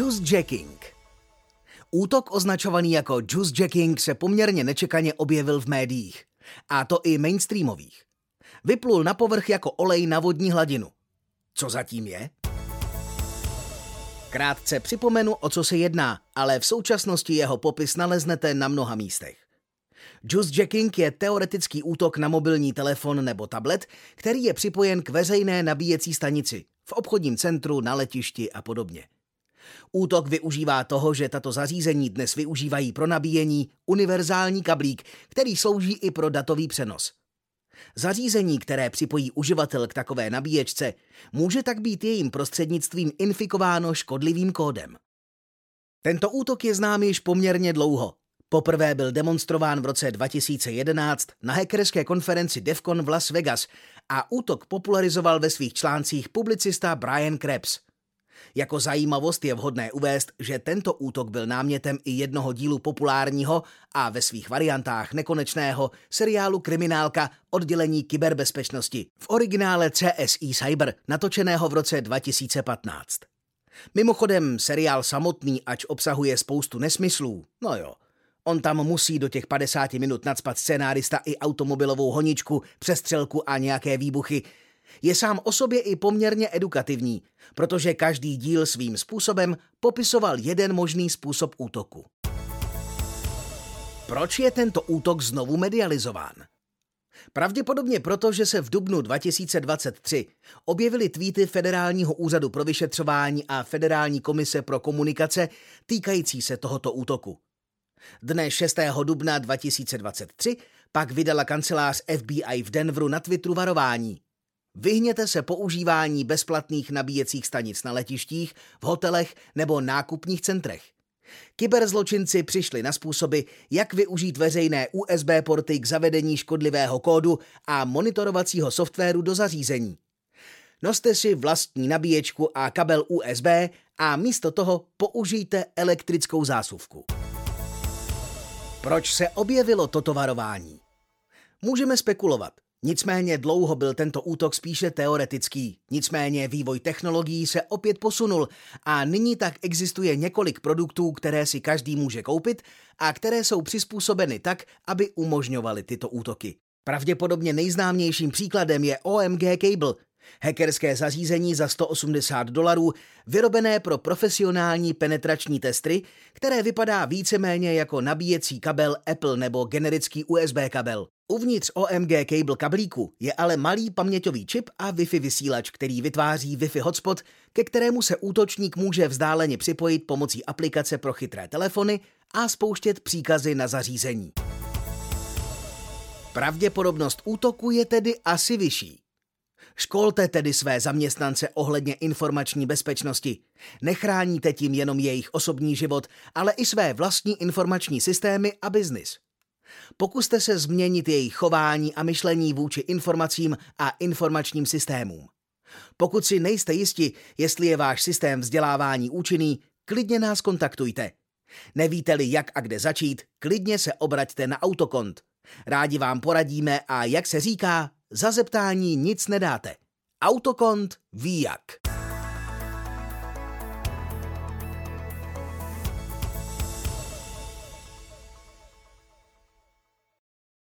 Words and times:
Juicejacking 0.00 0.84
Útok 1.90 2.34
označovaný 2.34 2.92
jako 2.92 3.20
juicejacking 3.28 4.00
se 4.00 4.14
poměrně 4.14 4.64
nečekaně 4.64 5.14
objevil 5.14 5.60
v 5.60 5.66
médiích. 5.66 6.24
A 6.68 6.84
to 6.84 7.00
i 7.04 7.18
mainstreamových. 7.18 8.02
Vyplul 8.64 9.04
na 9.04 9.14
povrch 9.14 9.48
jako 9.48 9.70
olej 9.70 10.06
na 10.06 10.20
vodní 10.20 10.50
hladinu. 10.50 10.88
Co 11.54 11.70
zatím 11.70 12.06
je? 12.06 12.30
Krátce 14.30 14.80
připomenu, 14.80 15.34
o 15.34 15.48
co 15.48 15.64
se 15.64 15.76
jedná, 15.76 16.20
ale 16.34 16.60
v 16.60 16.66
současnosti 16.66 17.34
jeho 17.34 17.56
popis 17.56 17.96
naleznete 17.96 18.54
na 18.54 18.68
mnoha 18.68 18.94
místech. 18.94 19.36
Juicejacking 20.32 20.98
je 20.98 21.10
teoretický 21.10 21.82
útok 21.82 22.18
na 22.18 22.28
mobilní 22.28 22.72
telefon 22.72 23.24
nebo 23.24 23.46
tablet, 23.46 23.86
který 24.14 24.44
je 24.44 24.54
připojen 24.54 25.02
k 25.02 25.10
veřejné 25.10 25.62
nabíjecí 25.62 26.14
stanici, 26.14 26.64
v 26.88 26.92
obchodním 26.92 27.36
centru, 27.36 27.80
na 27.80 27.94
letišti 27.94 28.52
a 28.52 28.62
podobně. 28.62 29.04
Útok 29.92 30.28
využívá 30.28 30.84
toho, 30.84 31.14
že 31.14 31.28
tato 31.28 31.52
zařízení 31.52 32.10
dnes 32.10 32.34
využívají 32.34 32.92
pro 32.92 33.06
nabíjení 33.06 33.70
univerzální 33.86 34.62
kablík, 34.62 35.02
který 35.28 35.56
slouží 35.56 35.92
i 35.92 36.10
pro 36.10 36.30
datový 36.30 36.68
přenos. 36.68 37.12
Zařízení, 37.96 38.58
které 38.58 38.90
připojí 38.90 39.30
uživatel 39.30 39.86
k 39.86 39.94
takové 39.94 40.30
nabíječce, 40.30 40.94
může 41.32 41.62
tak 41.62 41.80
být 41.80 42.04
jejím 42.04 42.30
prostřednictvím 42.30 43.12
infikováno 43.18 43.94
škodlivým 43.94 44.52
kódem. 44.52 44.96
Tento 46.02 46.30
útok 46.30 46.64
je 46.64 46.74
znám 46.74 47.02
již 47.02 47.20
poměrně 47.20 47.72
dlouho. 47.72 48.14
Poprvé 48.48 48.94
byl 48.94 49.12
demonstrován 49.12 49.80
v 49.80 49.86
roce 49.86 50.10
2011 50.10 51.28
na 51.42 51.54
hackerské 51.54 52.04
konferenci 52.04 52.60
DEFCON 52.60 53.02
v 53.02 53.08
Las 53.08 53.30
Vegas 53.30 53.66
a 54.08 54.32
útok 54.32 54.66
popularizoval 54.66 55.40
ve 55.40 55.50
svých 55.50 55.74
článcích 55.74 56.28
publicista 56.28 56.96
Brian 56.96 57.38
Krebs– 57.38 57.78
jako 58.54 58.80
zajímavost 58.80 59.44
je 59.44 59.54
vhodné 59.54 59.92
uvést, 59.92 60.32
že 60.38 60.58
tento 60.58 60.94
útok 60.94 61.30
byl 61.30 61.46
námětem 61.46 61.98
i 62.04 62.10
jednoho 62.10 62.52
dílu 62.52 62.78
populárního 62.78 63.62
a 63.94 64.10
ve 64.10 64.22
svých 64.22 64.50
variantách 64.50 65.12
nekonečného 65.12 65.90
seriálu 66.10 66.60
Kriminálka 66.60 67.30
oddělení 67.50 68.02
kyberbezpečnosti 68.02 69.06
v 69.18 69.26
originále 69.28 69.90
CSI 69.90 70.54
Cyber, 70.54 70.94
natočeného 71.08 71.68
v 71.68 71.74
roce 71.74 72.00
2015. 72.00 73.20
Mimochodem, 73.94 74.58
seriál 74.58 75.02
samotný, 75.02 75.62
ač 75.66 75.84
obsahuje 75.84 76.36
spoustu 76.36 76.78
nesmyslů, 76.78 77.44
no 77.62 77.76
jo, 77.76 77.94
On 78.44 78.60
tam 78.60 78.76
musí 78.76 79.18
do 79.18 79.28
těch 79.28 79.46
50 79.46 79.92
minut 79.92 80.24
nadspat 80.24 80.58
scénárista 80.58 81.20
i 81.24 81.36
automobilovou 81.36 82.10
honičku, 82.10 82.62
přestřelku 82.78 83.50
a 83.50 83.58
nějaké 83.58 83.98
výbuchy, 83.98 84.42
je 85.02 85.14
sám 85.14 85.40
o 85.44 85.52
sobě 85.52 85.80
i 85.80 85.96
poměrně 85.96 86.48
edukativní, 86.52 87.22
protože 87.54 87.94
každý 87.94 88.36
díl 88.36 88.66
svým 88.66 88.96
způsobem 88.96 89.56
popisoval 89.80 90.38
jeden 90.38 90.72
možný 90.72 91.10
způsob 91.10 91.54
útoku. 91.58 92.04
Proč 94.06 94.38
je 94.38 94.50
tento 94.50 94.82
útok 94.82 95.22
znovu 95.22 95.56
medializován? 95.56 96.32
Pravděpodobně 97.32 98.00
proto, 98.00 98.32
že 98.32 98.46
se 98.46 98.60
v 98.60 98.70
dubnu 98.70 99.02
2023 99.02 100.26
objevily 100.64 101.08
tweety 101.08 101.46
Federálního 101.46 102.14
úřadu 102.14 102.50
pro 102.50 102.64
vyšetřování 102.64 103.44
a 103.48 103.62
Federální 103.62 104.20
komise 104.20 104.62
pro 104.62 104.80
komunikace 104.80 105.48
týkající 105.86 106.42
se 106.42 106.56
tohoto 106.56 106.92
útoku. 106.92 107.38
Dne 108.22 108.50
6. 108.50 108.78
dubna 109.04 109.38
2023 109.38 110.56
pak 110.92 111.10
vydala 111.10 111.44
kancelář 111.44 112.02
FBI 112.18 112.62
v 112.62 112.70
Denveru 112.70 113.08
na 113.08 113.20
Twitteru 113.20 113.54
varování. 113.54 114.20
Vyhněte 114.74 115.26
se 115.26 115.42
používání 115.42 116.24
bezplatných 116.24 116.90
nabíjecích 116.90 117.46
stanic 117.46 117.82
na 117.82 117.92
letištích, 117.92 118.54
v 118.80 118.84
hotelech 118.84 119.34
nebo 119.54 119.80
nákupních 119.80 120.40
centrech. 120.40 120.82
Kyberzločinci 121.56 122.42
přišli 122.42 122.82
na 122.82 122.92
způsoby, 122.92 123.40
jak 123.70 123.94
využít 123.94 124.36
veřejné 124.36 124.88
USB 124.92 125.28
porty 125.44 125.80
k 125.80 125.86
zavedení 125.86 126.36
škodlivého 126.36 126.98
kódu 126.98 127.38
a 127.66 127.84
monitorovacího 127.84 128.70
softwaru 128.70 129.22
do 129.22 129.34
zařízení. 129.34 129.98
Noste 130.82 131.14
si 131.14 131.34
vlastní 131.34 131.88
nabíječku 131.88 132.58
a 132.58 132.70
kabel 132.70 133.04
USB 133.08 133.46
a 133.98 134.16
místo 134.16 134.50
toho 134.50 134.86
použijte 134.96 135.64
elektrickou 135.76 136.44
zásuvku. 136.44 137.04
Proč 138.80 139.14
se 139.14 139.28
objevilo 139.28 139.86
toto 139.86 140.14
varování? 140.14 140.80
Můžeme 141.62 141.96
spekulovat. 141.96 142.52
Nicméně 142.82 143.38
dlouho 143.38 143.74
byl 143.74 143.94
tento 143.94 144.22
útok 144.22 144.54
spíše 144.54 144.90
teoretický. 144.90 145.78
Nicméně 145.90 146.48
vývoj 146.48 146.80
technologií 146.80 147.46
se 147.46 147.62
opět 147.62 147.98
posunul 147.98 148.48
a 148.82 149.04
nyní 149.04 149.36
tak 149.36 149.54
existuje 149.62 150.16
několik 150.16 150.60
produktů, 150.60 151.12
které 151.12 151.46
si 151.46 151.60
každý 151.60 151.96
může 151.96 152.22
koupit 152.22 152.62
a 152.98 153.12
které 153.12 153.44
jsou 153.44 153.62
přizpůsobeny 153.62 154.38
tak, 154.38 154.62
aby 154.86 155.10
umožňovaly 155.14 155.82
tyto 155.82 156.08
útoky. 156.08 156.56
Pravděpodobně 156.84 157.52
nejznámějším 157.52 158.30
příkladem 158.30 158.84
je 158.84 158.98
OMG 159.02 159.42
Cable, 159.60 159.94
Hackerské 160.42 160.96
zařízení 160.96 161.54
za 161.54 161.68
180 161.68 162.50
dolarů, 162.50 162.92
vyrobené 163.26 163.80
pro 163.80 163.98
profesionální 163.98 164.94
penetrační 164.94 165.60
testry, 165.60 166.02
které 166.32 166.62
vypadá 166.62 167.04
víceméně 167.04 167.74
jako 167.74 168.00
nabíjecí 168.00 168.60
kabel 168.60 168.96
Apple 169.06 169.36
nebo 169.36 169.64
generický 169.64 170.24
USB 170.24 170.56
kabel. 170.70 171.08
Uvnitř 171.30 171.70
OMG 171.74 172.12
cable 172.28 172.56
kablíku 172.56 173.12
je 173.20 173.32
ale 173.32 173.56
malý 173.56 173.90
paměťový 173.90 174.46
čip 174.46 174.70
a 174.78 174.92
Wi-Fi 174.92 175.20
vysílač, 175.20 175.70
který 175.70 176.02
vytváří 176.02 176.56
Wi-Fi 176.56 176.80
hotspot, 176.80 177.20
ke 177.52 177.64
kterému 177.64 178.02
se 178.02 178.16
útočník 178.16 178.76
může 178.76 179.08
vzdáleně 179.08 179.58
připojit 179.58 180.06
pomocí 180.06 180.44
aplikace 180.44 180.98
pro 180.98 181.12
chytré 181.12 181.48
telefony 181.48 182.00
a 182.34 182.48
spouštět 182.48 183.00
příkazy 183.00 183.54
na 183.54 183.68
zařízení. 183.68 184.32
Pravděpodobnost 186.32 187.22
útoku 187.24 187.70
je 187.70 187.84
tedy 187.84 188.14
asi 188.24 188.56
vyšší. 188.56 189.00
Školte 189.76 190.28
tedy 190.28 190.52
své 190.52 190.80
zaměstnance 190.80 191.48
ohledně 191.54 191.94
informační 191.94 192.66
bezpečnosti. 192.66 193.38
Nechráníte 193.82 194.52
tím 194.52 194.74
jenom 194.74 194.98
jejich 194.98 195.28
osobní 195.32 195.76
život, 195.76 196.06
ale 196.34 196.52
i 196.52 196.66
své 196.66 196.94
vlastní 196.94 197.42
informační 197.42 198.00
systémy 198.00 198.52
a 198.62 198.70
biznis. 198.70 199.29
Pokuste 199.96 200.40
se 200.40 200.58
změnit 200.58 201.08
jejich 201.08 201.34
chování 201.34 201.94
a 201.94 202.02
myšlení 202.02 202.52
vůči 202.52 202.80
informacím 202.80 203.58
a 203.78 203.90
informačním 203.90 204.66
systémům. 204.66 205.28
Pokud 205.96 206.24
si 206.24 206.40
nejste 206.40 206.72
jisti, 206.72 207.12
jestli 207.38 207.66
je 207.66 207.76
váš 207.76 208.02
systém 208.02 208.40
vzdělávání 208.40 209.10
účinný, 209.10 209.60
klidně 209.84 210.18
nás 210.18 210.40
kontaktujte. 210.40 211.10
Nevíte-li, 211.74 212.30
jak 212.30 212.50
a 212.54 212.60
kde 212.60 212.78
začít, 212.78 213.22
klidně 213.38 213.78
se 213.78 213.92
obraťte 213.92 214.46
na 214.46 214.62
Autokont. 214.62 215.20
Rádi 215.66 215.98
vám 215.98 216.20
poradíme 216.20 216.80
a 216.88 217.04
jak 217.04 217.26
se 217.26 217.40
říká, 217.40 217.90
za 218.10 218.30
zeptání 218.32 218.96
nic 218.96 219.28
nedáte. 219.28 219.76
Autokont 220.22 220.96
ví 221.12 221.40
jak. 221.40 221.60